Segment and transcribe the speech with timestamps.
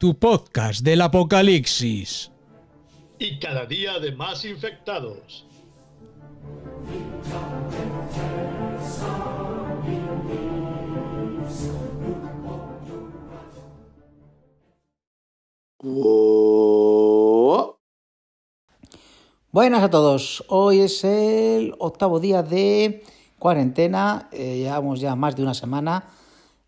[0.00, 2.32] tu podcast del apocalipsis.
[3.18, 5.44] Y cada día de más infectados.
[19.52, 23.04] Buenas a todos, hoy es el octavo día de
[23.38, 26.04] cuarentena, eh, llevamos ya más de una semana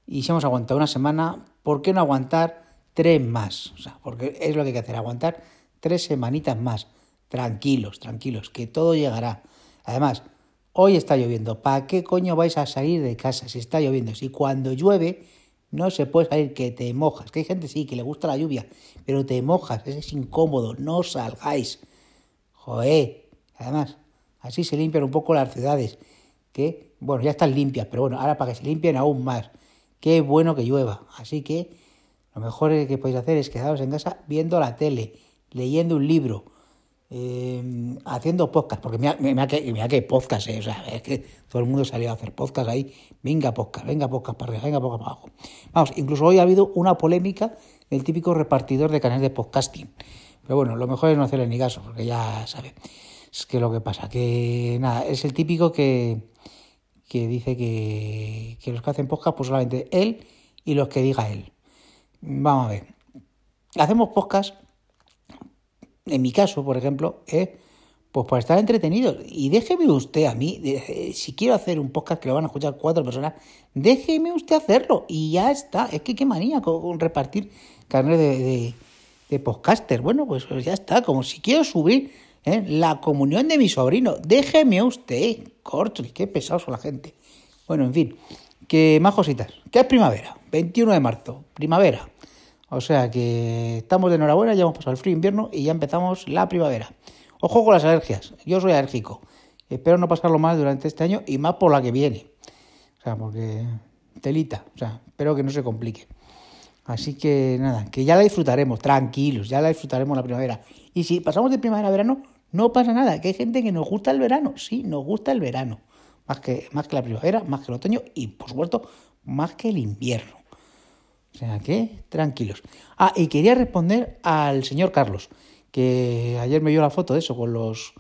[0.07, 2.62] y si hemos aguantado una semana, ¿por qué no aguantar
[2.95, 3.73] tres más?
[3.73, 5.43] O sea, porque es lo que hay que hacer, aguantar
[5.81, 6.87] tres semanitas más,
[7.29, 9.43] tranquilos, tranquilos, que todo llegará.
[9.85, 10.23] Además,
[10.73, 14.15] hoy está lloviendo, ¿para qué coño vais a salir de casa si está lloviendo?
[14.15, 15.27] Si cuando llueve
[15.71, 18.37] no se puede salir, que te mojas, que hay gente sí, que le gusta la
[18.37, 18.67] lluvia,
[19.07, 21.81] pero te mojas, es incómodo, no salgáis.
[22.53, 23.97] Joder, además,
[24.41, 25.99] así se limpian un poco las ciudades,
[26.53, 29.51] que, bueno, ya están limpias, pero bueno, ahora para que se limpien aún más.
[29.99, 31.07] Qué bueno que llueva.
[31.17, 31.82] Así que
[32.35, 35.15] lo mejor que podéis hacer es quedaros en casa viendo la tele,
[35.51, 36.45] leyendo un libro,
[37.11, 41.19] eh, haciendo podcast, porque mira, mira, que, mira que podcast, eh, o sea, es que
[41.47, 44.81] todo el mundo salió a hacer podcast ahí, venga podcast, venga podcast para arriba, venga
[44.81, 45.31] podcast para abajo.
[45.73, 47.55] Vamos, incluso hoy ha habido una polémica
[47.91, 49.91] del típico repartidor de canales de podcasting.
[50.43, 52.73] Pero bueno, lo mejor es no hacerle ni caso, porque ya sabe.
[53.31, 56.31] Es que lo que pasa, que nada, es el típico que,
[57.11, 60.25] que dice que, que los que hacen podcast, pues solamente él
[60.65, 61.53] y los que diga él.
[62.23, 62.85] Vamos a ver.
[63.77, 64.55] Hacemos podcast,
[66.07, 67.59] en mi caso, por ejemplo, eh,
[68.11, 69.17] pues para estar entretenidos.
[69.27, 70.61] Y déjeme usted a mí,
[71.15, 73.35] si quiero hacer un podcast que lo van a escuchar cuatro personas,
[73.75, 75.05] déjeme usted hacerlo.
[75.09, 75.87] Y ya está.
[75.93, 77.51] Es que qué manía con, repartir
[77.89, 78.75] carnet de
[79.33, 80.03] de podcaster.
[80.03, 82.13] Bueno, pues, ya está, como si quiero subir
[82.45, 82.63] ¿eh?
[82.67, 84.17] la comunión de mi sobrino.
[84.17, 87.15] Déjeme usted, corto, qué pesado son la gente.
[87.67, 88.17] Bueno, en fin,
[88.69, 89.49] que más cositas.
[89.71, 90.37] ¿Qué es primavera?
[90.53, 92.12] 21 de marzo, primavera.
[92.75, 96.27] O sea que estamos de enhorabuena, ya hemos pasado el frío invierno y ya empezamos
[96.27, 96.91] la primavera.
[97.43, 99.21] Ojo con las alergias, yo soy alérgico.
[99.69, 102.33] Espero no pasarlo mal durante este año y más por la que viene.
[102.99, 103.67] O sea, porque
[104.23, 106.07] telita, o sea, espero que no se complique.
[106.87, 110.63] Así que nada, que ya la disfrutaremos, tranquilos, ya la disfrutaremos la primavera.
[110.95, 112.23] Y si pasamos de primavera a verano,
[112.53, 115.41] no pasa nada, que hay gente que nos gusta el verano, sí, nos gusta el
[115.41, 115.81] verano,
[116.27, 118.89] más que, más que la primavera, más que el otoño y por supuesto
[119.25, 120.42] más que el invierno.
[121.35, 122.63] O sea que tranquilos.
[122.99, 125.29] Ah, y quería responder al señor Carlos,
[125.71, 127.95] que ayer me dio la foto de eso con los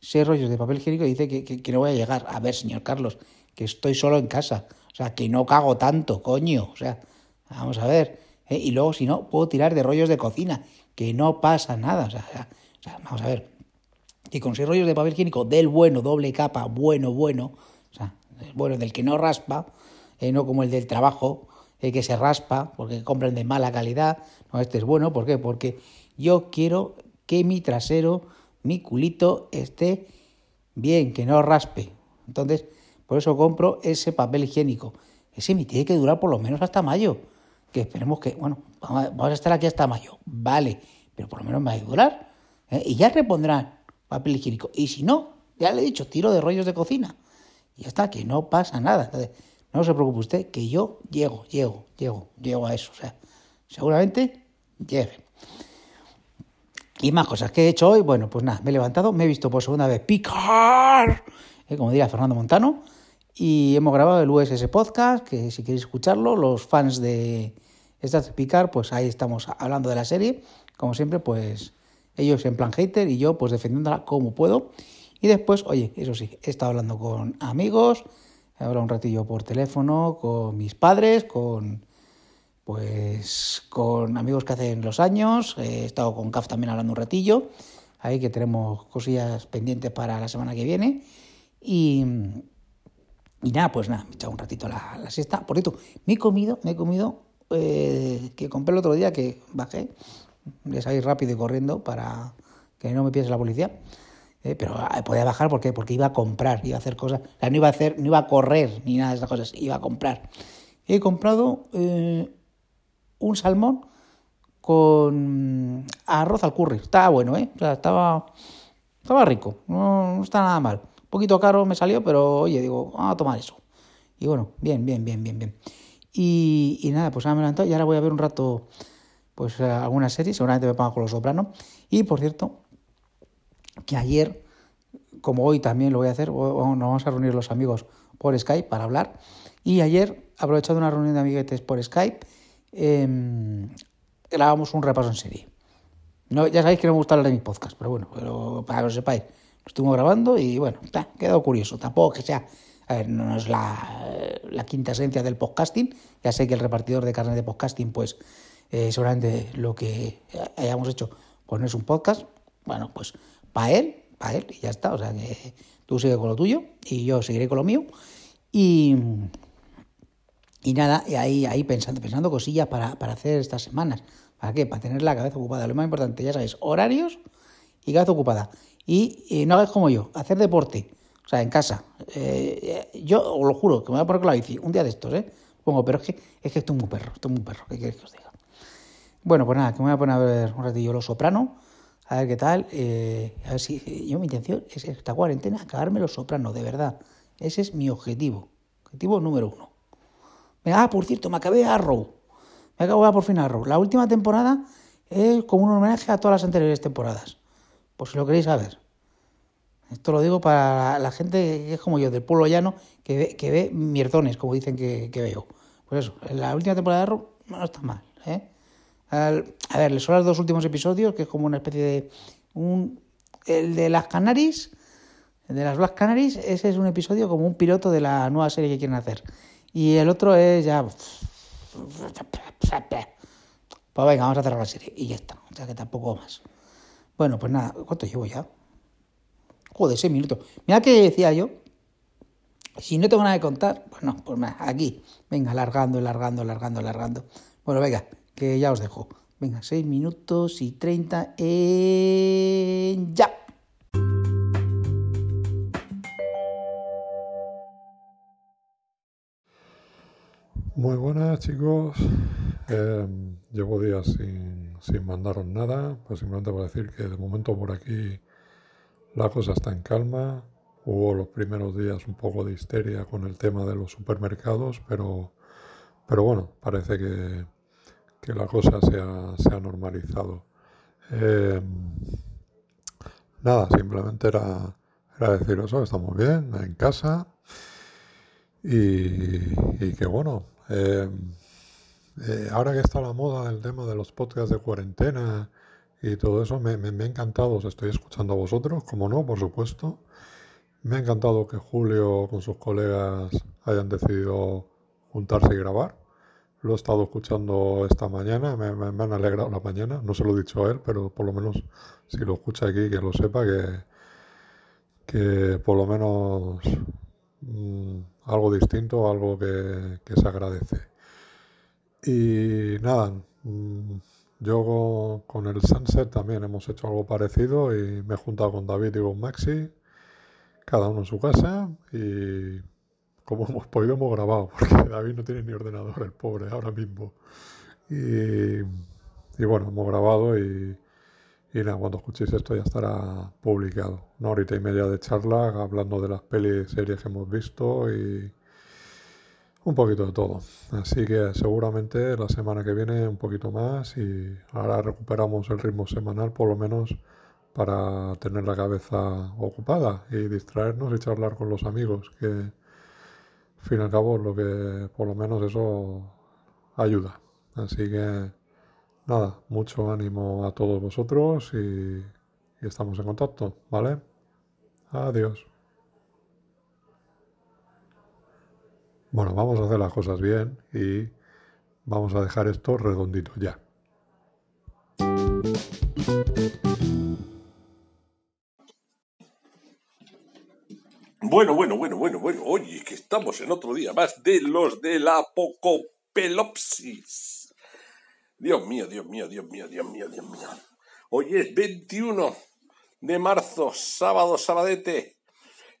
[0.00, 2.26] seis rollos de papel higiénico y dice que, que no voy a llegar.
[2.28, 3.18] A ver, señor Carlos,
[3.54, 4.66] que estoy solo en casa.
[4.92, 6.70] O sea, que no cago tanto, coño.
[6.72, 7.00] O sea,
[7.50, 8.58] vamos a ver ¿eh?
[8.58, 12.06] y luego si no, puedo tirar de rollos de cocina, que no pasa nada.
[12.06, 12.48] O sea,
[13.04, 13.50] vamos a ver,
[14.30, 17.52] que con seis rollos de papel higiénico del bueno, doble capa, bueno, bueno,
[17.90, 18.14] o sea,
[18.54, 19.66] bueno, del que no raspa,
[20.20, 21.47] eh, no como el del trabajo,
[21.80, 24.18] eh, que se raspa, porque compran de mala calidad,
[24.52, 25.38] no, este es bueno, ¿por qué?
[25.38, 25.78] Porque
[26.16, 26.96] yo quiero
[27.26, 28.22] que mi trasero,
[28.62, 30.06] mi culito, esté
[30.74, 31.90] bien, que no raspe.
[32.26, 32.64] Entonces,
[33.06, 34.94] por eso compro ese papel higiénico.
[35.32, 37.18] Ese me tiene que durar por lo menos hasta mayo
[37.72, 40.80] que esperemos que, bueno, vamos a estar aquí hasta mayo, vale,
[41.14, 42.32] pero por lo menos me va a durar.
[42.70, 42.82] ¿eh?
[42.86, 43.78] Y ya repondrán
[44.08, 44.70] papel higiénico.
[44.74, 47.16] Y si no, ya le he dicho, tiro de rollos de cocina.
[47.76, 49.04] Y ya está, que no pasa nada.
[49.04, 49.30] Entonces,
[49.72, 52.90] no se preocupe usted, que yo llego, llego, llego, llego a eso.
[52.92, 53.14] O sea,
[53.68, 54.44] seguramente
[54.78, 55.20] llegue.
[57.00, 59.26] Y más cosas que he hecho hoy, bueno, pues nada, me he levantado, me he
[59.26, 61.24] visto por segunda vez picar,
[61.68, 61.76] ¿eh?
[61.76, 62.82] como diría Fernando Montano,
[63.34, 67.54] y hemos grabado el USS Podcast, que si queréis escucharlo, los fans de
[68.00, 70.42] Star Picar, pues ahí estamos hablando de la serie.
[70.76, 71.72] Como siempre, pues
[72.16, 74.70] ellos en plan hater y yo pues defendiéndola como puedo.
[75.20, 78.04] Y después, oye, eso sí, he estado hablando con amigos,
[78.66, 81.86] hablado un ratillo por teléfono con mis padres, con
[82.64, 87.48] pues con amigos que hacen los años, he estado con CAF también hablando un ratillo,
[87.98, 91.02] ahí que tenemos cosillas pendientes para la semana que viene.
[91.62, 92.04] Y,
[93.42, 95.46] y nada, pues nada, me he echado un ratito la, la siesta.
[95.46, 99.40] Por cierto, me he comido, me he comido, eh, que compré el otro día, que
[99.54, 99.88] bajé,
[100.64, 102.34] de salir rápido y corriendo para
[102.78, 103.70] que no me piense la policía.
[104.48, 107.54] Eh, pero ah, podía bajar porque porque iba a comprar, iba a hacer cosas, no
[107.54, 110.30] iba a hacer, no iba a correr ni nada de esas cosas, iba a comprar.
[110.86, 112.34] He comprado eh,
[113.18, 113.86] un salmón
[114.62, 116.78] con arroz al curry.
[116.78, 117.50] Estaba bueno, ¿eh?
[117.56, 118.24] O sea, estaba,
[119.02, 120.80] estaba rico, no, está nada mal.
[121.02, 123.56] Un poquito caro me salió, pero oye, digo, vamos a tomar eso.
[124.18, 125.54] Y bueno, bien, bien, bien, bien, bien.
[126.10, 128.68] Y, y nada, pues ahora me he levantado y ahora voy a ver un rato
[129.34, 131.48] pues alguna serie, seguramente me pongo con Los Sopranos.
[131.90, 132.60] Y por cierto,
[133.86, 134.44] que ayer,
[135.20, 137.86] como hoy también lo voy a hacer, nos vamos a reunir los amigos
[138.18, 139.18] por Skype para hablar.
[139.64, 142.20] Y ayer, aprovechando una reunión de amiguetes por Skype,
[142.72, 143.68] eh,
[144.30, 145.48] grabamos un repaso en serie.
[146.30, 148.08] No, ya sabéis que no me gusta hablar de mis podcasts, pero bueno,
[148.66, 151.78] para que lo sepáis, lo estuvimos grabando y bueno, ha quedado curioso.
[151.78, 152.46] Tampoco que sea,
[152.86, 155.94] a ver, no es la, la quinta esencia del podcasting.
[156.22, 158.16] Ya sé que el repartidor de carne de podcasting, pues
[158.70, 160.20] eh, seguramente lo que
[160.56, 161.08] hayamos hecho
[161.46, 162.24] pues no es un podcast.
[162.66, 163.14] Bueno, pues
[163.52, 164.94] para él, para él, y ya está.
[164.94, 165.54] O sea que
[165.86, 167.84] tú sigue con lo tuyo y yo seguiré con lo mío.
[168.52, 168.96] Y,
[170.62, 174.02] y nada, y ahí, ahí pensando, pensando cosillas para, para hacer estas semanas.
[174.38, 174.66] ¿Para qué?
[174.66, 175.66] Para tener la cabeza ocupada.
[175.66, 177.18] Lo más importante, ya sabéis, horarios
[177.84, 178.50] y cabeza ocupada.
[178.86, 180.90] Y, no hagáis como yo, hacer deporte.
[181.24, 181.84] O sea, en casa.
[182.14, 184.88] Eh, yo os lo juro, que me voy a poner con bici un día de
[184.88, 185.30] estos, ¿eh?
[185.62, 187.64] Pongo, pero es que, es que estoy muy perro, estoy muy perro.
[187.68, 188.30] ¿Qué queréis que os diga?
[189.22, 191.56] Bueno, pues nada, que me voy a poner a ver un ratillo Los Soprano,
[192.08, 192.66] a ver qué tal.
[192.72, 194.06] Eh, a ver si.
[194.08, 196.98] Yo, mi intención es esta cuarentena, acabarme Los Soprano, de verdad.
[197.38, 198.48] Ese es mi objetivo.
[198.84, 199.70] Objetivo número uno.
[200.64, 202.14] Ah, por cierto, me acabé Arrow.
[202.78, 203.64] Me acabo por fin Arrow.
[203.64, 204.64] La última temporada
[205.10, 207.38] es como un homenaje a todas las anteriores temporadas.
[207.96, 208.78] Por si lo queréis saber.
[209.90, 213.36] Esto lo digo para la gente que es como yo, del pueblo llano, que ve,
[213.36, 215.46] que ve mierdones, como dicen que, veo.
[215.88, 218.02] Pues eso, la última temporada de Arrow no está mal.
[218.26, 218.48] ¿eh?
[219.10, 222.10] A ver, son los dos últimos episodios, que es como una especie de...
[222.54, 223.00] Un,
[223.46, 224.70] el de las Canaris,
[225.48, 228.50] el de las Black Canaries, ese es un episodio como un piloto de la nueva
[228.50, 229.22] serie que quieren hacer.
[229.72, 230.86] Y el otro es ya...
[233.92, 234.92] Pues venga, vamos a cerrar la serie.
[234.96, 235.38] Y ya está.
[235.50, 236.42] O sea que tampoco más.
[237.16, 238.46] Bueno, pues nada, ¿cuánto llevo ya?
[239.72, 240.38] Joder, seis minutos.
[240.66, 241.50] Mira que decía yo.
[242.76, 245.02] Si no tengo nada que contar, pues no, pues aquí.
[245.30, 247.24] Venga, alargando, alargando, alargando, alargando.
[247.64, 248.06] Bueno, venga,
[248.38, 249.08] que ya os dejo.
[249.40, 253.30] Venga, seis minutos y treinta en ya.
[260.76, 261.96] Muy buenas chicos,
[262.68, 267.72] em, llevo días sin, sin, mandaros nada, pues simplemente para decir que de momento por
[267.72, 268.20] aquí
[269.16, 270.44] la cosa está en calma.
[270.84, 275.32] Hubo los primeros días un poco de histeria con el tema de los supermercados, pero,
[276.06, 277.44] pero bueno, parece que,
[278.20, 280.44] que la cosa se ha, se ha normalizado.
[281.10, 281.62] Em,
[283.42, 284.76] nada, simplemente era,
[285.18, 287.26] era decir estamos bien, en casa.
[288.62, 289.36] Y,
[289.84, 291.08] y que bueno, eh,
[292.26, 295.48] eh, ahora que está la moda del tema de los podcasts de cuarentena
[296.02, 299.38] y todo eso, me, me, ha encantado, os estoy escuchando a vosotros, como no, por
[299.38, 299.98] supuesto.
[300.82, 303.30] Me ha encantado que Julio con sus colegas
[303.64, 304.66] hayan decidido
[305.12, 305.94] juntarse y grabar.
[306.62, 310.34] Lo he estado escuchando esta mañana, me, me, han alegrado la mañana, no se lo
[310.34, 311.62] he dicho a él, pero por lo menos
[312.08, 313.84] si lo escucha aquí, que lo sepa, que,
[315.06, 316.60] que por lo menos
[317.40, 320.76] Mm, algo distinto, algo que, se agradece.
[322.04, 323.12] Y nada,
[323.44, 323.98] mm,
[324.40, 328.96] yo con el Sunset también hemos hecho algo parecido y me he juntado con David
[328.96, 329.70] y con Maxi,
[330.66, 332.60] cada uno en su casa y
[333.28, 337.12] como hemos podido hemos grabado, porque David no tiene ni ordenador, el pobre, ahora mismo.
[337.90, 338.62] Y,
[339.44, 340.74] bueno, hemos grabado y
[341.52, 344.00] y nada, cuando escuchéis esto ya estará publicado.
[344.20, 348.30] Una horita y media de charla hablando de las pelis series que hemos visto y
[349.64, 350.40] un poquito de todo.
[350.72, 355.86] Así que seguramente la semana que viene un poquito más y ahora recuperamos el ritmo
[355.86, 356.96] semanal por lo menos
[357.54, 362.52] para tener la cabeza ocupada y distraernos y charlar con los amigos, que
[363.60, 366.02] fin y al cabo lo que por lo menos eso
[366.76, 367.20] ayuda.
[367.54, 368.30] Así que
[369.06, 372.04] nada, mucho ánimo a todos vosotros y,
[372.60, 374.00] estamos en contacto, ¿vale?
[374.90, 375.46] Adiós.
[379.10, 381.08] Bueno, vamos a hacer las cosas bien y
[381.84, 383.58] vamos a dejar esto redondito ya.
[391.30, 392.42] Bueno, bueno, bueno, bueno, bueno.
[392.46, 397.54] Oye, que estamos en otro día más de los de la apocopelopsis.
[398.38, 400.48] Dios mío, Dios mío, Dios mío, Dios mío, Dios mío.
[401.10, 402.34] Hoy es 21
[403.02, 405.18] de marzo, sábado, sabadete.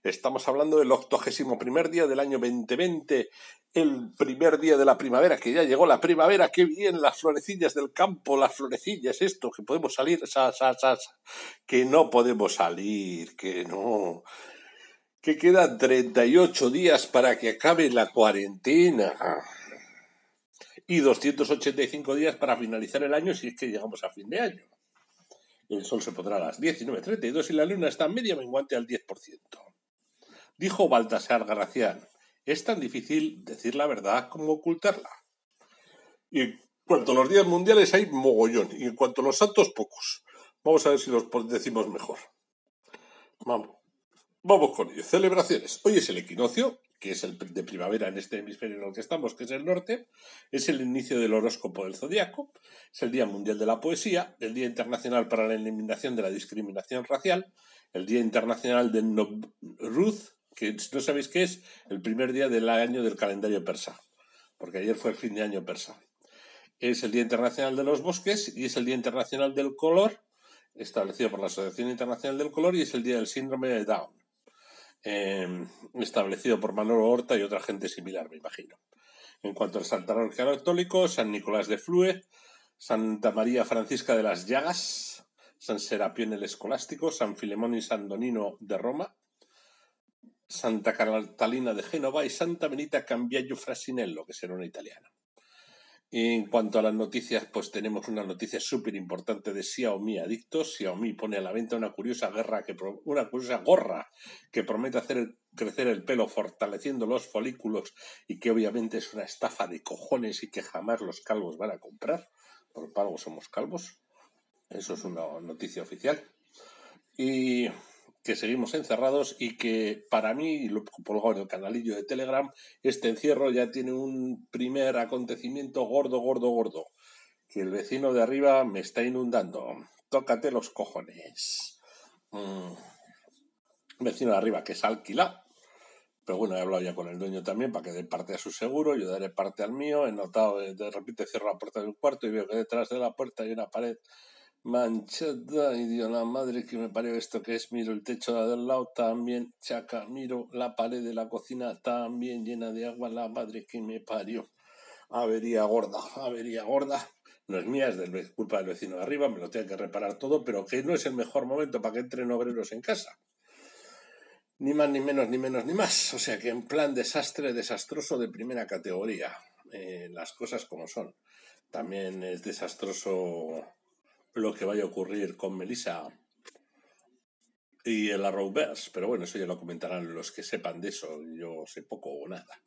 [0.02, 3.30] Estamos hablando del octogésimo primer día del año 2020,
[3.72, 7.72] el primer día de la primavera, que ya llegó la primavera, qué bien, las florecillas
[7.72, 10.98] del campo, las florecillas, esto, que podemos salir, sa, sa, sa,
[11.66, 14.24] que no podemos salir, que no,
[15.20, 19.14] que quedan 38 días para que acabe la cuarentena
[20.86, 24.62] y 285 días para finalizar el año si es que llegamos a fin de año.
[25.68, 29.04] El sol se pondrá a las 19.32 y la luna está media menguante al 10%.
[30.56, 32.08] Dijo Baltasar Gracián,
[32.46, 35.10] es tan difícil decir la verdad como ocultarla.
[36.30, 36.54] Y
[36.86, 40.24] cuanto a los días mundiales hay mogollón y en cuanto a los santos pocos.
[40.64, 42.18] Vamos a ver si los decimos mejor.
[43.40, 43.77] Vamos.
[44.50, 45.02] Vamos con ello.
[45.02, 45.78] Celebraciones.
[45.84, 49.02] Hoy es el equinoccio, que es el de primavera en este hemisferio en el que
[49.02, 50.08] estamos, que es el norte.
[50.50, 52.50] Es el inicio del horóscopo del zodiaco.
[52.90, 56.30] Es el Día Mundial de la Poesía, el Día Internacional para la Eliminación de la
[56.30, 57.52] Discriminación Racial,
[57.92, 63.02] el Día Internacional de Nowruz, que no sabéis qué es, el primer día del año
[63.02, 64.00] del calendario persa,
[64.56, 66.00] porque ayer fue el fin de año persa.
[66.78, 70.18] Es el Día Internacional de los Bosques y es el Día Internacional del Color,
[70.74, 74.17] establecido por la Asociación Internacional del Color, y es el Día del Síndrome de Down,
[75.02, 78.76] em, establecido por Manolo Horta y otra gente similar, me imagino.
[79.42, 82.22] En cuanto al Santaral Católico, San Nicolás de Flue,
[82.76, 85.26] Santa María Francisca de las Llagas,
[85.58, 89.16] San Serapión el Escolástico, San Filemón y San Donino de Roma,
[90.48, 95.10] Santa Catalina de Génova y Santa Benita Cambiaggio Frasinello, que será una italiana.
[96.10, 100.76] En cuanto a las noticias, pues tenemos una noticia súper importante de Xiaomi adictos.
[100.76, 102.74] Xiaomi pone a la venta una curiosa guerra que
[103.04, 104.10] una curiosa gorra
[104.50, 107.92] que promete hacer crecer el pelo fortaleciendo los folículos
[108.26, 111.78] y que obviamente es una estafa de cojones y que jamás los calvos van a
[111.78, 112.30] comprar.
[112.72, 114.00] Por algo somos calvos.
[114.70, 116.22] Eso es una noticia oficial.
[117.18, 117.68] Y
[118.22, 122.50] que seguimos encerrados y que para mí, lo pongo en el canalillo de Telegram,
[122.82, 126.86] este encierro ya tiene un primer acontecimiento gordo, gordo, gordo.
[127.48, 129.64] Que el vecino de arriba me está inundando.
[130.10, 131.80] Tócate los cojones.
[132.30, 132.74] Mm.
[134.00, 135.40] Vecino de arriba que es alquilado.
[136.28, 138.52] Pero bueno, he hablado ya con el dueño también para que dé parte a su
[138.52, 140.06] seguro, yo daré parte al mío.
[140.06, 143.12] He notado, de repente cierro la puerta del cuarto y veo que detrás de la
[143.12, 143.96] puerta hay una pared
[144.62, 148.66] manchada y dio la madre que me parió esto que es, miro el techo del
[148.66, 153.66] lado también, chaca, miro la pared de la cocina también llena de agua, la madre
[153.66, 154.50] que me parió.
[155.10, 157.08] Avería gorda, avería gorda.
[157.46, 160.44] No es mía, es culpa del vecino de arriba, me lo tiene que reparar todo,
[160.44, 163.18] pero que no es el mejor momento para que entren obreros en casa.
[164.58, 166.12] Ni más, ni menos, ni menos, ni más.
[166.12, 169.32] O sea que en plan desastre, desastroso de primera categoría.
[169.72, 171.14] Eh, las cosas como son.
[171.70, 173.64] También es desastroso
[174.34, 176.08] lo que vaya a ocurrir con Melissa
[177.84, 181.64] y el Arrowverse, pero bueno, eso ya lo comentarán los que sepan de eso, yo
[181.66, 182.62] sé poco o nada.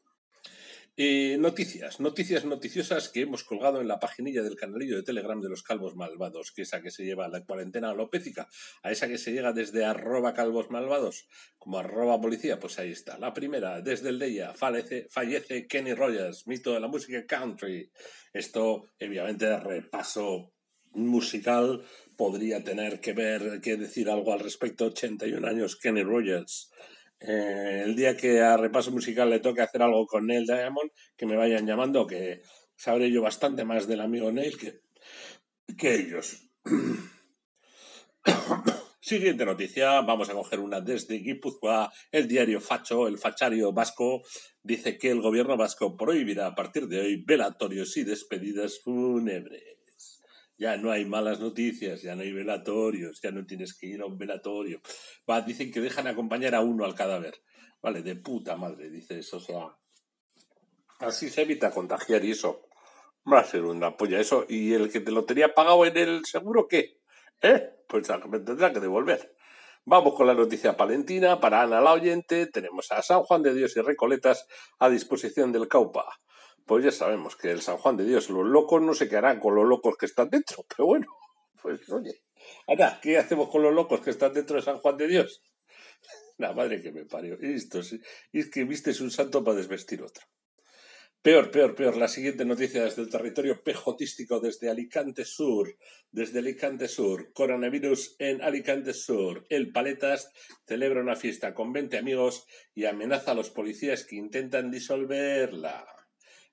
[0.98, 5.64] Noticias, noticias noticiosas que hemos colgado en la paginilla del canalillo de Telegram de los
[5.64, 8.48] calvos malvados, que esa que se lleva a la cuarentena alopécica,
[8.84, 11.28] a esa que se llega desde arroba calvos malvados
[11.58, 13.18] como arroba policía, pues ahí está.
[13.18, 17.90] La primera, desde el día fallece, fallece Kenny Rogers, mito de la música country.
[18.32, 20.54] Esto, obviamente, repaso
[20.94, 21.84] musical
[22.18, 24.86] podría tener que ver, que decir algo al respecto.
[24.86, 26.72] 81 años, Kenny Rogers.
[27.20, 31.26] Eh, el día que a repaso musical le toque hacer algo con Neil Diamond, que
[31.26, 32.42] me vayan llamando, que
[32.76, 34.82] sabré yo bastante más del amigo Neil que,
[35.78, 36.50] que ellos.
[39.02, 41.92] Siguiente noticia, vamos a coger una desde Guipúzcoa.
[42.12, 44.22] El diario Facho, el fachario vasco,
[44.62, 49.81] dice que el gobierno vasco prohibirá a partir de hoy velatorios y despedidas fúnebres
[50.62, 54.06] ya no hay malas noticias, ya no hay velatorios, ya no tienes que ir a
[54.06, 54.80] un velatorio.
[55.28, 57.34] Va, dicen que dejan acompañar a uno al cadáver.
[57.82, 59.76] Vale, de puta madre, dices, o sea.
[61.00, 62.70] Así se evita contagiar y eso.
[63.26, 64.46] Va a ser una polla eso.
[64.48, 67.00] ¿Y el que te lo tenía pagado en el seguro qué?
[67.42, 67.72] ¿Eh?
[67.88, 69.36] Pues me tendrá que devolver.
[69.84, 71.40] Vamos con la noticia palentina.
[71.40, 74.46] Para Ana la oyente, tenemos a San Juan de Dios y Recoletas
[74.78, 76.22] a disposición del Caupa
[76.66, 79.40] pues ya sabemos que el San Juan de Dios, los locos no sé qué harán
[79.40, 81.08] con los locos que están dentro, pero bueno,
[81.62, 82.24] pues oye,
[82.68, 85.44] ahora, ¿qué hacemos con los locos que están dentro de San Juan de Dios?
[86.38, 87.38] La madre que me parió.
[87.40, 90.26] Y esto es que viste un santo para desvestir otro.
[91.22, 91.98] Peor, peor, peor.
[91.98, 95.78] La siguiente noticia desde el territorio pejotístico, desde Alicante Sur.
[96.10, 97.32] Desde Alicante Sur.
[97.34, 99.46] Coronavirus en Alicante Sur.
[99.50, 100.32] El Paletas
[100.66, 105.86] celebra una fiesta con 20 amigos y amenaza a los policías que intentan disolverla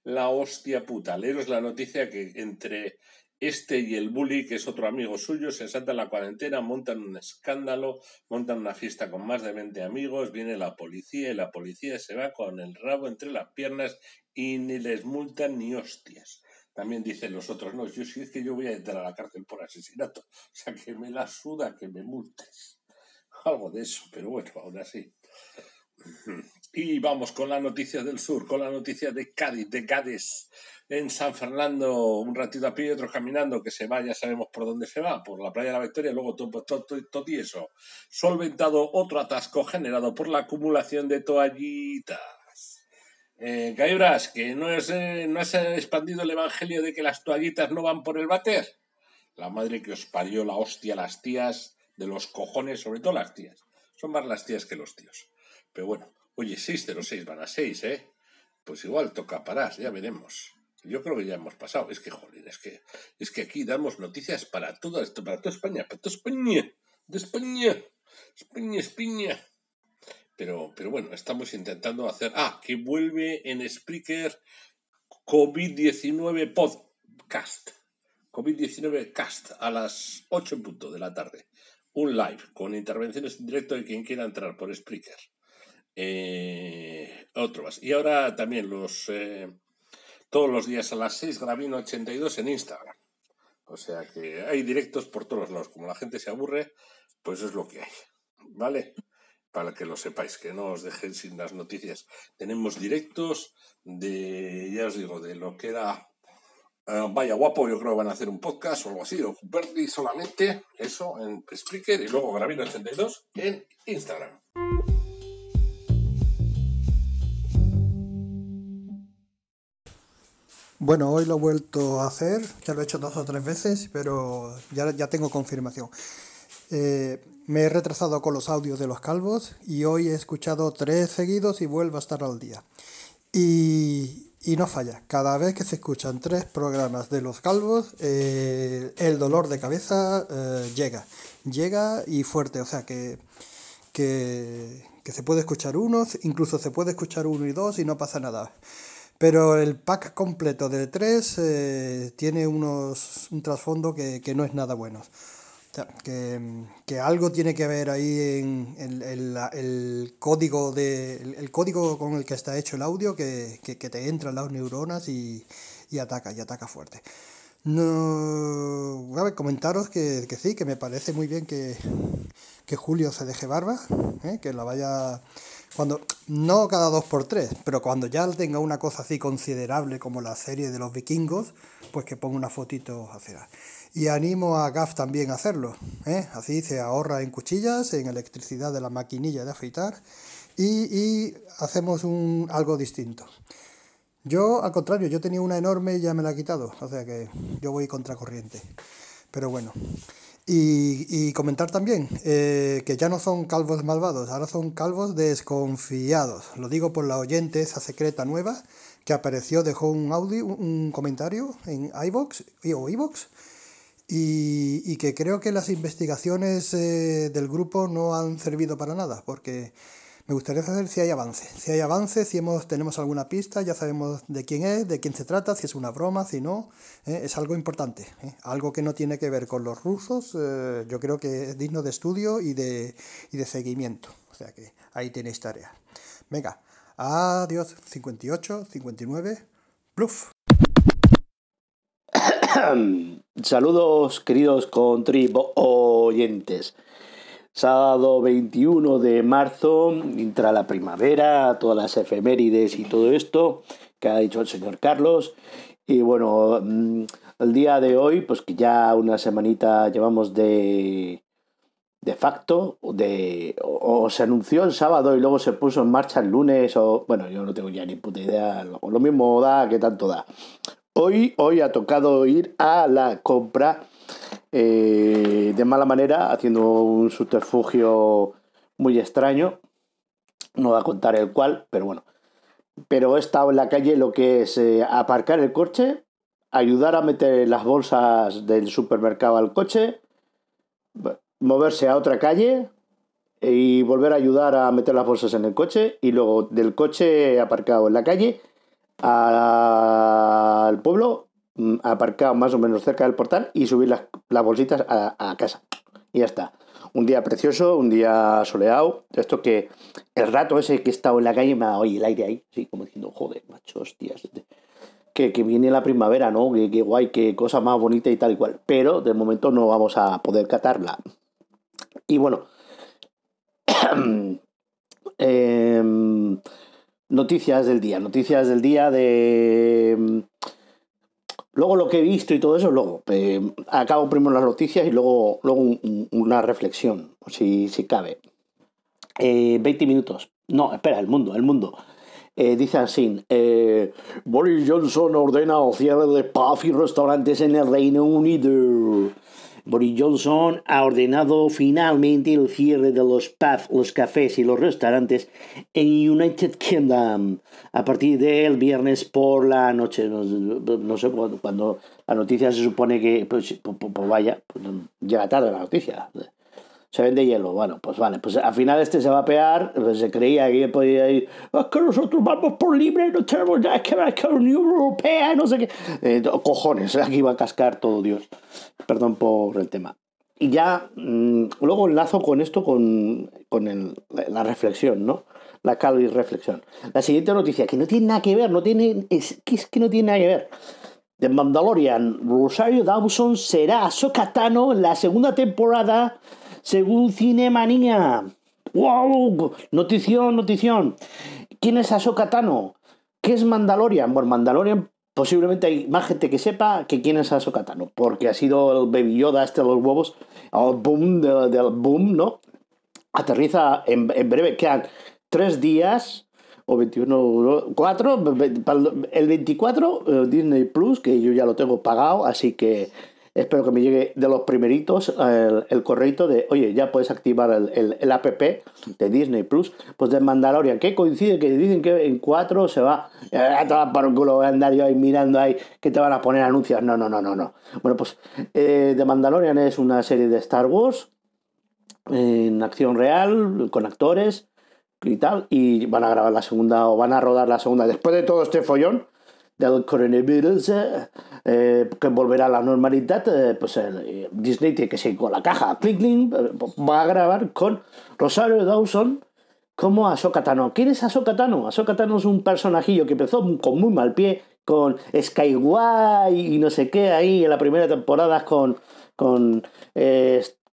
[0.05, 1.19] la hostia puta.
[1.19, 2.99] Leeros la noticia que entre
[3.41, 7.17] este y el bully, que es otro amigo suyo, se saltan la cuarentena, montan un
[7.17, 11.99] escándalo, montan una fiesta con más de 20 amigos, viene la policía y la policía
[11.99, 13.97] se va con el rabo entre las piernas
[14.35, 16.43] y ni les multan ni hostias.
[16.73, 19.15] También dicen los otros, no, yo sí es que yo voy a entrar a la
[19.15, 20.21] cárcel por asesinato.
[20.33, 22.81] O sea, que me la suda que me multes.
[23.45, 25.13] Algo de eso, pero bueno, aún así.
[26.73, 30.49] Y vamos con la noticia del sur, con la noticia de Cádiz, de Cádiz,
[30.89, 34.49] en San Fernando, un ratito a pie y otro caminando, que se va, ya sabemos
[34.53, 37.71] por dónde se va, por la playa de la Victoria, luego todo, todo, todo, eso.
[38.09, 42.19] Solventado otro atasco generado por la acumulación de toallitas.
[43.39, 47.71] Eh, Gaibras, que no, es, eh, no has expandido el evangelio de que las toallitas
[47.71, 48.79] no van por el váter.
[49.37, 53.35] La madre que os parió la hostia, las tías de los cojones, sobre todo las
[53.35, 53.65] tías.
[53.95, 55.29] Son más las tías que los tíos.
[55.79, 58.11] Pero bueno, oye, 606 van a 6, ¿eh?
[58.65, 60.57] Pues igual toca parar, ya veremos.
[60.83, 61.89] Yo creo que ya hemos pasado.
[61.91, 62.83] Es que, joder, es que,
[63.21, 64.91] es que aquí damos noticias para esto,
[65.23, 66.69] para toda España, para toda España,
[67.07, 67.81] de España,
[68.37, 69.47] España, España.
[70.35, 72.33] Pero, pero bueno, estamos intentando hacer.
[72.35, 74.37] Ah, que vuelve en Spreaker
[75.27, 77.71] COVID-19 Podcast.
[78.33, 81.47] COVID-19 Cast a las 8 en punto de la tarde.
[81.93, 85.38] Un live con intervenciones en directo de quien quiera entrar por Spreaker.
[86.01, 87.83] Eh, otro más.
[87.83, 89.09] Y ahora también los.
[89.09, 89.53] Eh,
[90.31, 92.95] todos los días a las 6, Gravino82 en Instagram.
[93.65, 95.71] O sea que hay directos por todos lados.
[95.71, 96.73] Como la gente se aburre,
[97.21, 97.91] pues es lo que hay.
[98.51, 98.95] ¿Vale?
[99.51, 102.07] Para que lo sepáis, que no os dejéis sin las noticias.
[102.37, 103.53] Tenemos directos
[103.83, 106.09] de, ya os digo, de lo que era
[106.87, 109.37] eh, Vaya Guapo, yo creo que van a hacer un podcast o algo así, o
[109.43, 114.41] Verdi solamente, eso, en Spreaker, y luego Gravino82 en Instagram.
[120.81, 123.91] Bueno, hoy lo he vuelto a hacer, ya lo he hecho dos o tres veces,
[123.93, 125.91] pero ya, ya tengo confirmación.
[126.71, 131.11] Eh, me he retrasado con los audios de los calvos y hoy he escuchado tres
[131.11, 132.63] seguidos y vuelvo a estar al día.
[133.33, 138.95] Y, y no falla, cada vez que se escuchan tres programas de los calvos, eh,
[138.99, 141.05] el dolor de cabeza eh, llega,
[141.45, 143.19] llega y fuerte, o sea que,
[143.93, 147.99] que, que se puede escuchar uno, incluso se puede escuchar uno y dos y no
[147.99, 148.53] pasa nada.
[149.19, 154.55] Pero el pack completo de 3 eh, tiene unos, un trasfondo que, que, no es
[154.55, 155.01] nada bueno.
[155.01, 156.41] O sea, que,
[156.87, 162.15] que, algo tiene que ver ahí en, el, el, el código de, el, código con
[162.15, 165.45] el que está hecho el audio que, que, que te entran las neuronas y,
[165.91, 167.03] y, ataca, y ataca fuerte.
[167.65, 171.77] No, a ver, comentaros que, que sí, que me parece muy bien que,
[172.67, 173.81] que Julio se deje barba,
[174.23, 174.39] ¿eh?
[174.41, 175.21] que la vaya
[175.77, 180.21] cuando no cada dos por tres, pero cuando ya tenga una cosa así considerable como
[180.21, 181.55] la serie de los vikingos,
[181.93, 183.49] pues que ponga una fotito hacia.
[183.95, 185.77] Y animo a Gaf también a hacerlo,
[186.07, 186.29] ¿eh?
[186.35, 190.03] así se ahorra en cuchillas, en electricidad de la maquinilla de afeitar
[190.57, 193.27] y, y hacemos un, algo distinto.
[194.25, 197.05] Yo, al contrario, yo tenía una enorme y ya me la he quitado, o sea
[197.07, 197.31] que
[197.63, 198.61] yo voy contracorriente.
[199.31, 199.73] Pero bueno,
[200.49, 206.47] y, y, comentar también eh, que ya no son calvos malvados, ahora son calvos desconfiados.
[206.57, 208.63] Lo digo por la oyente, esa secreta nueva,
[209.05, 213.29] que apareció, dejó un audio, un comentario en iVox o iVox,
[214.09, 219.23] y, y, que creo que las investigaciones eh, del grupo no han servido para nada,
[219.27, 219.75] porque
[220.29, 221.49] me gustaría saber si hay avance.
[221.59, 225.15] Si hay avance, si hemos, tenemos alguna pista, ya sabemos de quién es, de quién
[225.15, 226.69] se trata, si es una broma, si no.
[227.07, 227.23] ¿eh?
[227.25, 228.07] Es algo importante.
[228.23, 228.35] ¿eh?
[228.43, 230.37] Algo que no tiene que ver con los rusos.
[230.39, 232.95] Eh, yo creo que es digno de estudio y de,
[233.33, 234.11] y de seguimiento.
[234.31, 235.73] O sea que ahí tenéis tarea.
[236.29, 236.61] Venga,
[236.99, 237.75] adiós.
[237.87, 239.39] 58, 59,
[239.95, 240.33] pluf.
[243.43, 246.75] Saludos, queridos contribo oyentes.
[247.59, 253.65] Sábado 21 de marzo, entra la primavera, todas las efemérides y todo esto
[253.99, 255.35] que ha dicho el señor Carlos.
[255.85, 257.03] Y bueno, mm,
[257.41, 261.25] el día de hoy, pues que ya una semanita llevamos de,
[262.01, 266.29] de facto, de, o, se anunció el sábado y luego se puso en marcha el
[266.29, 269.81] lunes, o bueno, yo no tengo ya ni puta idea, lo, lo mismo da que
[269.81, 270.25] tanto da.
[270.95, 273.89] Hoy, hoy ha tocado ir a la compra
[274.53, 278.33] eh, de mala manera, haciendo un subterfugio
[278.77, 279.59] muy extraño.
[280.55, 282.05] No voy a contar el cual, pero bueno.
[282.89, 286.05] Pero he estado en la calle lo que es eh, aparcar el coche,
[286.51, 290.01] ayudar a meter las bolsas del supermercado al coche,
[291.41, 292.69] moverse a otra calle
[293.41, 297.41] y volver a ayudar a meter las bolsas en el coche y luego del coche
[297.41, 298.41] aparcado en la calle
[299.01, 301.28] al pueblo
[301.83, 305.63] aparcado más o menos cerca del portal y subir las, las bolsitas a, a, casa.
[306.13, 306.53] Y ya está.
[306.93, 309.05] Un día precioso, un día soleado.
[309.13, 309.69] Esto que
[310.15, 312.45] el rato ese que he estado en la calle me ha oído el aire ahí,
[312.51, 314.23] sí, como diciendo, joder, macho, hostias.
[315.13, 316.53] Que, que viene la primavera, ¿no?
[316.53, 318.61] Que, que guay, que cosa más bonita y tal y cual.
[318.65, 320.99] Pero de momento no vamos a poder catarla.
[322.07, 322.47] Y bueno.
[325.19, 325.83] eh,
[327.09, 327.99] noticias del día.
[327.99, 330.25] Noticias del día de
[331.59, 333.03] Luego lo que he visto y todo eso, luego.
[333.09, 338.19] Eh, acabo primero las noticias y luego, luego un, una reflexión, si, si cabe.
[339.19, 340.31] Eh, 20 minutos.
[340.47, 341.77] No, espera, el mundo, el mundo.
[342.37, 343.93] Eh, dice así, eh,
[344.25, 349.11] Boris Johnson ordena el cierre de pubs y restaurantes en el Reino Unido.
[349.69, 355.29] Boris Johnson ha ordenado finalmente el cierre de los pubs, los cafés y los restaurantes
[355.75, 357.37] en United Kingdom
[357.73, 360.09] a partir del viernes por la noche.
[360.09, 364.65] No, sé cuando la noticia se supone que, pues, pues vaya, pues
[365.01, 366.09] llega tarde la noticia.
[366.91, 367.53] Se vende hielo.
[367.53, 368.19] Bueno, pues vale.
[368.19, 369.73] Pues al final este se va a pegar.
[369.75, 371.29] Pues se creía que podía ir.
[371.53, 375.35] Es que nosotros vamos por libre, no tenemos nada que ver con la Unión Europea,
[375.35, 375.69] no sé qué.
[376.03, 378.29] Eh, cojones, aquí va a cascar todo Dios.
[378.87, 379.97] Perdón por el tema.
[380.39, 383.95] Y ya, mmm, luego enlazo con esto, con, con el,
[384.29, 385.25] la reflexión, ¿no?
[385.65, 386.63] La Calvi reflexión.
[386.95, 389.81] La siguiente noticia, que no tiene nada que ver, no tiene, es, que es que
[389.81, 390.49] no tiene nada que ver.
[391.19, 396.21] The Mandalorian, Rosario Dawson será Ahsoka Tano en la segunda temporada
[396.69, 398.25] según Cinemanía.
[398.75, 399.53] ¡Wow!
[399.71, 400.97] Notición, notición.
[401.61, 402.75] ¿Quién es Ahsoka Tano?
[403.23, 404.13] ¿Qué es Mandalorian?
[404.13, 408.35] Bueno, Mandalorian posiblemente hay más gente que sepa que quién es Ahsoka Tano, porque ha
[408.35, 410.15] sido el Baby Yoda este de los huevos,
[410.53, 412.41] el boom del, del boom, ¿no?
[413.15, 414.83] Aterriza en, en breve, quedan
[415.31, 416.29] tres días
[416.67, 418.25] o 21, 4,
[419.11, 422.91] el 24 eh, Disney Plus, que yo ya lo tengo pagado, así que
[423.35, 427.71] espero que me llegue de los primeritos el, el de, oye, ya puedes activar el,
[427.75, 432.19] el, el, app de Disney Plus, pues de Mandalorian, que coincide que dicen que en
[432.19, 436.13] 4 se va a tomar por culo, andar yo ahí mirando ahí que te van
[436.13, 437.55] a poner anuncios, no, no, no, no, no.
[437.83, 438.19] Bueno, pues
[438.55, 441.11] eh, Mandalorian es una serie de Star Wars
[442.11, 444.49] en acción real, con actores,
[445.03, 448.15] y tal, y van a grabar la segunda o van a rodar la segunda después
[448.15, 449.07] de todo este follón
[449.57, 450.73] del coronavirus
[451.45, 455.43] eh, que volverá a la normalidad eh, pues eh, Disney tiene que seguir con la
[455.43, 455.79] caja.
[455.79, 456.33] Click, click,
[456.79, 457.83] va a grabar con
[458.19, 459.25] Rosario Dawson
[459.75, 460.73] como Ahsoka Tano.
[460.75, 461.03] ¿quién es?
[461.03, 466.69] Ahsoka Tano es un personajillo que empezó con muy mal pie con Skyway y no
[466.69, 468.77] sé qué ahí en la primera temporada con,
[469.17, 469.63] con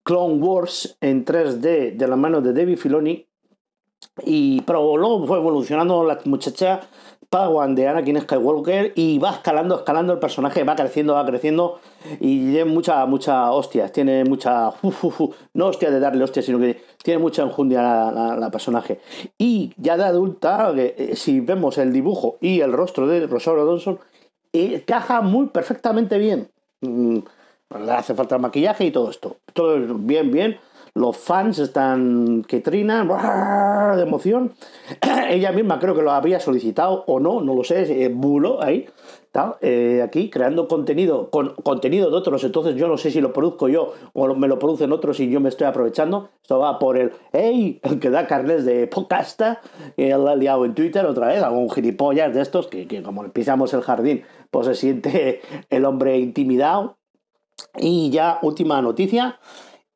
[0.03, 3.27] Clone Wars en 3D de la mano de David Filoni.
[4.23, 6.81] Y pero luego fue evolucionando la muchacha
[7.31, 11.79] Padawan de Anakin Skywalker y va escalando, escalando el personaje, va creciendo, va creciendo
[12.19, 14.73] y tiene mucha, mucha hostias, tiene mucha,
[15.53, 18.99] no hostia de darle hostias, sino que tiene mucha enjundia la, la, personaje.
[19.37, 23.97] Y ya de adulta, eh, si vemos el dibujo y el rostro de Rosario Dawson,
[24.51, 26.49] eh, caja muy perfectamente bien.
[26.81, 27.19] Mm,
[27.85, 29.37] le hace falta el maquillaje y todo esto.
[29.53, 30.59] Todo bien, bien
[30.93, 33.07] los fans están que trinan
[33.95, 34.53] de emoción.
[35.29, 38.87] Ella misma creo que lo había solicitado o no, no lo sé, bulo ahí,
[39.31, 42.43] tal, eh, aquí creando contenido con contenido de otros.
[42.43, 45.39] Entonces yo no sé si lo produzco yo o me lo producen otros y yo
[45.39, 46.29] me estoy aprovechando.
[46.41, 49.61] Esto va por el, hey, que da carnes de podcasta,
[49.95, 53.23] que él ha liado en Twitter otra vez, algún gilipollas de estos que, que como
[53.29, 56.97] pisamos el jardín, pues se siente el hombre intimidado.
[57.77, 59.39] Y ya última noticia.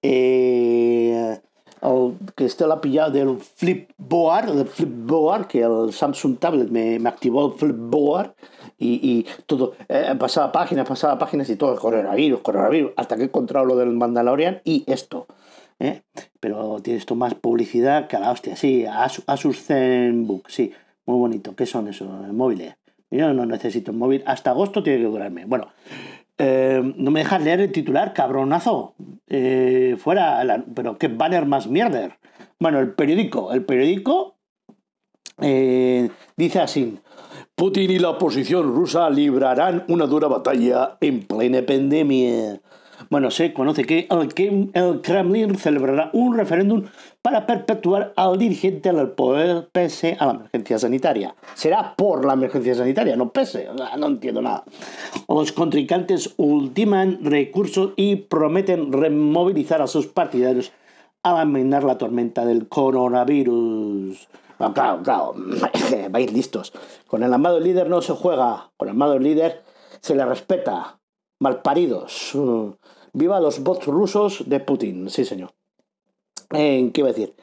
[0.08, 1.40] Eh,
[1.82, 7.00] el, que esto lo ha pillado del Flipboard, del Flipboard, que el Samsung Tablet me,
[7.00, 8.36] me activó el Flipboard
[8.78, 13.26] y, y todo, eh, pasaba páginas, pasaba páginas y todo, coronavirus, coronavirus, hasta que he
[13.26, 15.26] encontrado lo del Mandalorian y esto.
[15.80, 16.04] ¿eh?
[16.40, 20.72] Pero tiene esto más publicidad que a la hostia, sí, Asus, Asus ZenBook, sí,
[21.08, 21.56] muy bonito.
[21.56, 22.76] ¿Qué son esos móviles?
[23.10, 25.46] Yo no necesito un móvil, hasta agosto tiene que durarme.
[25.46, 25.70] Bueno,
[26.38, 28.96] eh, no me dejas leer el titular, cabronazo.
[29.28, 32.18] Eh, fuera, pero qué banner más mierder.
[32.60, 34.36] Bueno, el periódico, el periódico
[35.42, 37.00] eh, dice así:
[37.56, 42.62] Putin y la oposición rusa librarán una dura batalla en plena pandemia.
[43.10, 46.84] Bueno, se conoce que el, el Kremlin celebrará un referéndum
[47.22, 51.36] para perpetuar al dirigente al poder pese a la emergencia sanitaria.
[51.56, 53.68] Será por la emergencia sanitaria, no pese.
[53.98, 54.64] No entiendo nada.
[55.28, 60.72] Los contrincantes ultiman recursos y prometen removilizar a sus partidarios
[61.24, 64.28] al amenar la tormenta del coronavirus.
[64.60, 65.36] Bueno, claro, claro,
[66.12, 66.74] vais listos.
[67.08, 69.64] Con el amado líder no se juega, con el amado líder
[70.02, 71.00] se le respeta.
[71.40, 72.34] Malparidos.
[73.16, 75.54] Viva los bots rusos de Putin, sí señor.
[76.52, 77.34] Eh, ¿Qué iba a decir?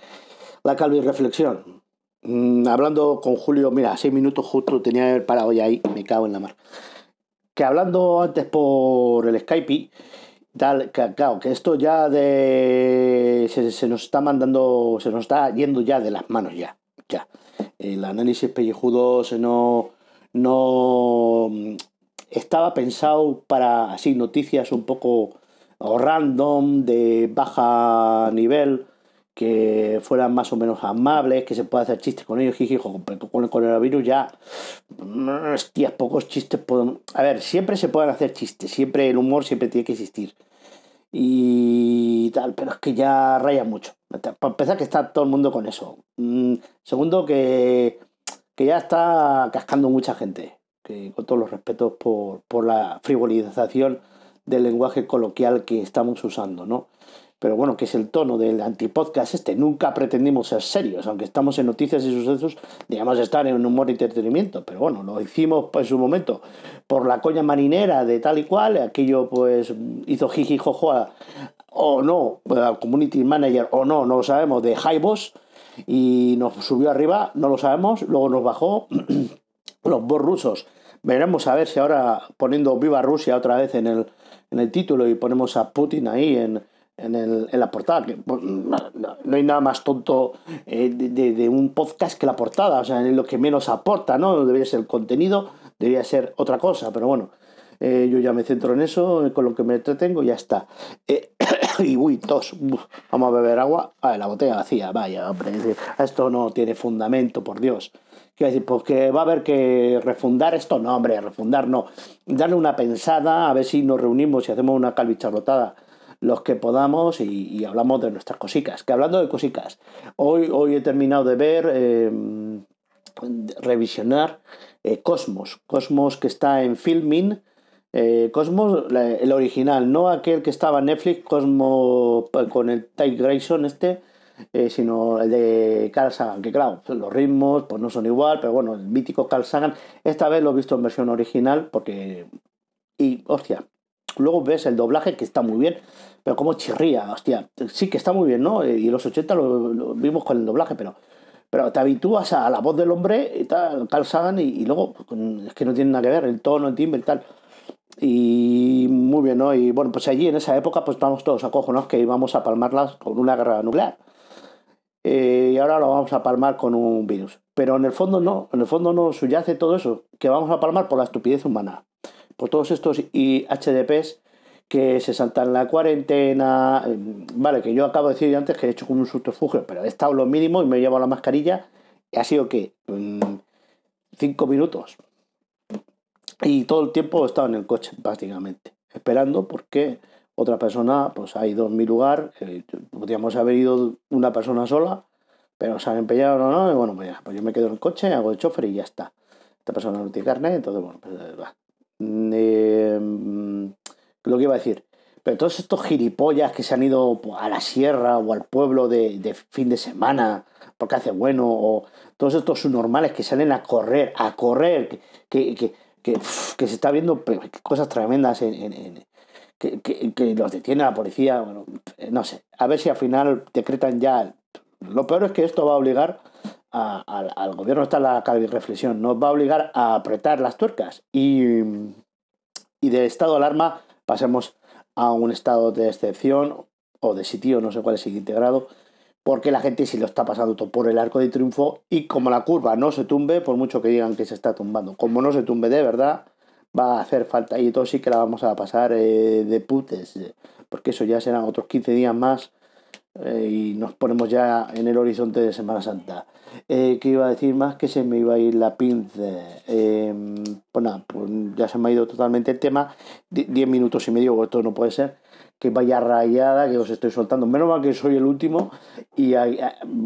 [0.64, 1.82] La calvi reflexión.
[2.20, 6.26] Mm, hablando con Julio, mira, seis minutos justo tenía haber parado ya ahí, me cago
[6.26, 6.56] en la mar.
[7.54, 9.90] Que hablando antes por el Skype,
[10.58, 13.50] tal, que, claro, que esto ya de.
[13.50, 16.76] Se, nos está mandando, se nos está yendo ya de las manos ya.
[17.08, 17.28] Ya.
[17.78, 19.88] El análisis pellejudo se no.
[20.34, 21.50] No.
[22.28, 25.40] Estaba pensado para así noticias un poco
[25.84, 28.86] o random, de baja nivel,
[29.34, 33.44] que fueran más o menos amables, que se pueda hacer chistes con ellos, jiji, con
[33.44, 34.32] el coronavirus ya,
[35.52, 37.00] hostias, pocos chistes pueden...
[37.14, 40.34] A ver, siempre se pueden hacer chistes, siempre el humor siempre tiene que existir.
[41.10, 43.92] Y tal, pero es que ya raya mucho.
[44.08, 45.98] Para empezar que está todo el mundo con eso.
[46.16, 47.98] Mm, segundo que,
[48.54, 54.00] que ya está cascando mucha gente, que con todos los respetos por, por la frivolización
[54.46, 56.88] del lenguaje coloquial que estamos usando, ¿no?
[57.42, 59.56] pero bueno, que es el tono del antipodcast este.
[59.56, 63.94] Nunca pretendimos ser serios, aunque estamos en noticias y sucesos, digamos estar en humor y
[63.94, 66.40] entretenimiento, pero bueno, lo hicimos en su momento
[66.86, 69.74] por la coña marinera de tal y cual, aquello pues
[70.06, 71.08] hizo jiji jojo
[71.72, 75.32] o no, al community manager o no, no lo sabemos, de Boss
[75.88, 78.86] y nos subió arriba, no lo sabemos, luego nos bajó
[79.82, 80.66] los bots rusos.
[81.02, 84.06] Veremos a ver si ahora poniendo Viva Rusia otra vez en el,
[84.52, 86.62] en el título y ponemos a Putin ahí en,
[86.96, 88.06] en, el, en la portada.
[88.06, 88.76] Que, pues, no,
[89.32, 90.34] hay nada más tonto
[90.66, 94.18] eh, de, de, un podcast que la portada, o sea, es lo que menos aporta,
[94.18, 94.44] ¿no?
[94.44, 97.30] Debería ser el contenido, debería ser otra cosa, pero bueno,
[97.80, 100.66] eh, yo ya me centro en eso, con lo que me entretengo ya está.
[101.08, 101.32] Eh,
[101.78, 102.54] y uy, tos,
[103.10, 103.94] vamos a beber agua.
[104.02, 105.52] Ah, la botella vacía, vaya, hombre,
[105.98, 107.90] esto no tiene fundamento, por Dios.
[108.42, 111.86] Quiero decir, pues que va a haber que refundar esto, no, hombre, refundar no.
[112.26, 115.76] Darle una pensada, a ver si nos reunimos y hacemos una calvicharlotada
[116.18, 118.82] los que podamos y, hablamos de nuestras cositas.
[118.82, 119.78] Que hablando de cositas,
[120.16, 122.64] hoy, hoy he terminado de ver, em,
[123.60, 124.40] revisionar
[124.82, 125.60] eh, Cosmos.
[125.68, 127.40] Cosmos que está en Filming.
[127.92, 133.14] Eh, Cosmos, el original, no aquel que estaba en Netflix, Cosmos pues, con el Ty
[133.14, 134.02] Grayson este,
[134.52, 138.52] eh, sino el de Carl Sagan, que claro, los ritmos pues no son igual, pero
[138.52, 142.26] bueno, el mítico Carl Sagan, esta vez lo he visto en versión original porque...
[142.98, 143.64] Y, hostia,
[144.16, 145.78] luego ves el doblaje que está muy bien,
[146.22, 148.64] pero como chirría, hostia, sí que está muy bien, ¿no?
[148.64, 150.94] Y los 80 lo, vimos con el doblaje, pero,
[151.50, 154.94] pero te habitúas a la voz del hombre y tal, Carl Sagan, y, luego
[155.46, 157.22] es que no tiene nada que ver, el tono, el timbre y tal.
[158.00, 159.52] Y muy bien, ¿no?
[159.54, 162.42] Y bueno, pues allí en esa época pues vamos todos a cojones que íbamos a
[162.42, 163.96] palmarlas con una guerra nuclear.
[165.04, 167.40] Eh, y ahora lo vamos a palmar con un virus.
[167.54, 170.60] Pero en el fondo no, en el fondo no subyace todo eso, que vamos a
[170.60, 171.84] palmar por la estupidez humana.
[172.36, 174.20] Por todos estos HDPs
[174.68, 176.84] que se saltan la cuarentena.
[176.86, 176.96] Eh,
[177.34, 179.88] vale, que yo acabo de decir antes que he hecho como un subterfugio, pero he
[179.88, 181.66] estado lo mínimo y me he llevado la mascarilla.
[182.10, 182.72] Y ha sido que
[184.16, 184.96] cinco minutos.
[186.42, 189.98] Y todo el tiempo he estado en el coche, prácticamente, esperando porque
[190.34, 192.32] otra persona pues ha ido en mi lugar.
[192.40, 195.04] Eh, podríamos haber ido una persona sola,
[195.58, 197.80] pero se han empeñado o no, y bueno, pues, pues, yo me quedo en el
[197.80, 199.12] coche, hago el chofer y ya está.
[199.58, 201.54] Esta persona no tiene carne, entonces bueno, pues va.
[202.00, 202.98] Eh,
[204.24, 204.84] lo que iba a decir.
[205.22, 209.36] Pero todos estos gilipollas que se han ido a la sierra o al pueblo de,
[209.50, 210.44] fin de semana
[210.78, 211.84] porque hace bueno, o
[212.16, 216.18] todos estos subnormales que salen a correr, a correr, que, que, que,
[216.66, 217.22] se está viendo
[217.62, 219.04] cosas tremendas en,
[219.62, 221.64] que, los detiene la policía, bueno,
[222.10, 224.34] no sé, a ver si al final decretan ya.
[224.80, 226.20] Lo peor es que esto va a obligar
[226.70, 231.60] al gobierno, está la reflexión, nos va a obligar a apretar las tuercas y,
[232.80, 234.56] y de estado de alarma pasemos
[234.96, 236.66] a un estado de excepción
[237.00, 238.68] o de sitio, no sé cuál es el integrado,
[239.22, 242.30] porque la gente sí lo está pasando todo por el arco de triunfo y como
[242.30, 245.32] la curva no se tumbe, por mucho que digan que se está tumbando, como no
[245.32, 246.24] se tumbe de verdad,
[246.78, 250.16] va a hacer falta y todo sí que la vamos a pasar eh, de putes,
[250.16, 250.34] eh,
[250.68, 252.52] porque eso ya serán otros 15 días más
[253.14, 256.26] eh, y nos ponemos ya en el horizonte de Semana Santa.
[256.68, 257.76] Eh, ¿Qué iba a decir más?
[257.76, 259.22] Que se me iba a ir la pinza.
[259.66, 262.94] Em, pues nada, pues ya se me ha ido totalmente el tema.
[263.30, 265.18] Diez minutos y medio, esto no puede ser.
[265.58, 267.46] Que vaya rayada, que os estoy soltando.
[267.46, 268.70] Menos mal que soy el último.
[269.16, 269.34] Y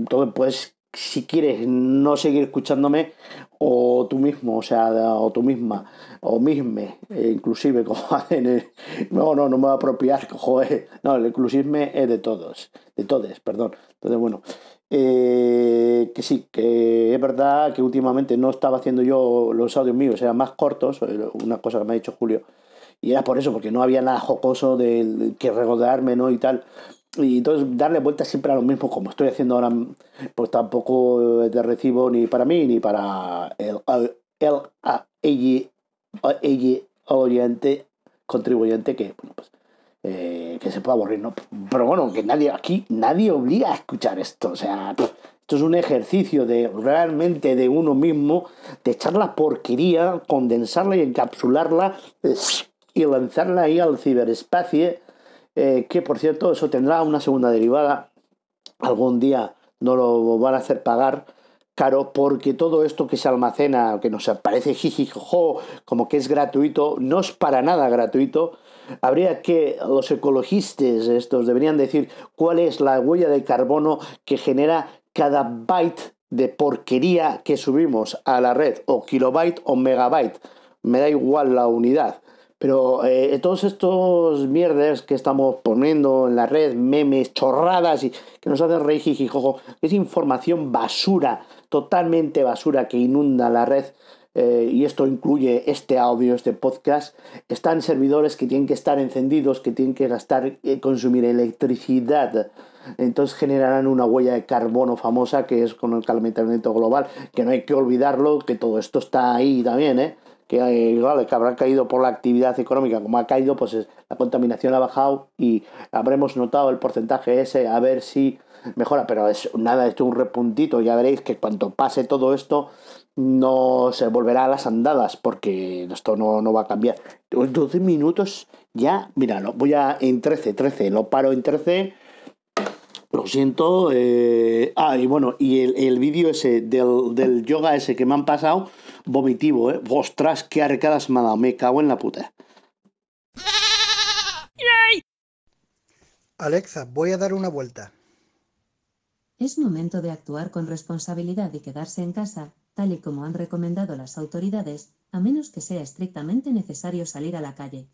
[0.08, 3.12] todo, pues, si quieres no seguir escuchándome,
[3.58, 5.84] o tú mismo, o sea, o tú misma,
[6.20, 8.64] o misme, eh, inclusive, como hacen.
[9.10, 10.26] no, no, no me voy a apropiar.
[11.02, 13.76] No, el inclusisme es de todos, de todos, perdón.
[13.94, 14.40] Entonces, bueno,
[14.88, 20.22] eh, que sí, que es verdad que últimamente no estaba haciendo yo los audios míos,
[20.22, 22.42] eran más cortos, eh, una cosa que me ha dicho Julio,
[23.02, 26.30] y era por eso, porque no había nada jocoso de que regodearme, ¿no?
[26.30, 26.64] Y tal.
[27.18, 29.70] Y entonces darle vuelta siempre a lo mismo, como estoy haciendo ahora,
[30.34, 34.70] pues tampoco de recibo ni para mí ni para el, el,
[35.22, 37.86] el, oyente,
[38.26, 39.50] contribuyente que, bueno, pues
[40.02, 41.34] eh, que se pueda aburrir, ¿no?
[41.70, 44.50] Pero bueno, que nadie aquí, nadie obliga a escuchar esto.
[44.50, 44.94] O sea,
[45.46, 48.46] esto es un ejercicio de realmente de uno mismo,
[48.84, 51.96] de echar la porquería, condensarla y encapsularla
[52.94, 54.94] y lanzarla ahí al ciberespacio.
[55.56, 58.12] Eh, que por cierto, eso tendrá una segunda derivada
[58.78, 61.26] algún día no lo van a hacer pagar
[61.74, 66.96] caro porque todo esto que se almacena, que nos parece jijijojo, como que es gratuito,
[66.98, 68.52] no es para nada gratuito.
[69.02, 74.88] Habría que, los ecologistas estos deberían decir cuál es la huella de carbono que genera
[75.12, 80.40] cada byte de porquería que subimos a la red, o kilobyte o megabyte,
[80.82, 82.20] me da igual la unidad.
[82.58, 88.48] Pero eh, todos estos mierdes que estamos poniendo en la red, memes, chorradas y que
[88.48, 93.84] nos hacen reír, jijijojo, es información basura, totalmente basura que inunda la red.
[94.34, 99.60] Eh, y esto incluye este audio, este podcast, están servidores que tienen que estar encendidos,
[99.60, 102.50] que tienen que gastar, eh, consumir electricidad.
[102.98, 107.50] Entonces generarán una huella de carbono famosa que es con el calentamiento global, que no
[107.50, 110.16] hay que olvidarlo, que todo esto está ahí también, ¿eh?
[110.46, 114.74] Que, eh, que habrá caído por la actividad económica, como ha caído, pues la contaminación
[114.74, 118.38] ha bajado y habremos notado el porcentaje ese, a ver si
[118.74, 122.70] mejora, pero es nada, esto es un repuntito, ya veréis que cuando pase todo esto
[123.14, 126.96] no se volverá a las andadas, porque esto no, no va a cambiar.
[127.30, 131.94] 12 minutos ya, mira, lo voy a en 13, 13, lo paro en 13.
[133.10, 133.90] Lo siento.
[133.92, 138.12] Eh, ah, y bueno, y el, el vídeo ese del, del yoga ese que me
[138.12, 138.68] han pasado,
[139.06, 139.80] vomitivo, ¿eh?
[139.88, 141.36] Ostras, qué arcadas me ha dado.
[141.36, 142.32] Me cago en la puta.
[146.38, 147.92] Alexa, voy a dar una vuelta.
[149.38, 153.96] Es momento de actuar con responsabilidad y quedarse en casa, tal y como han recomendado
[153.96, 157.88] las autoridades, a menos que sea estrictamente necesario salir a la calle.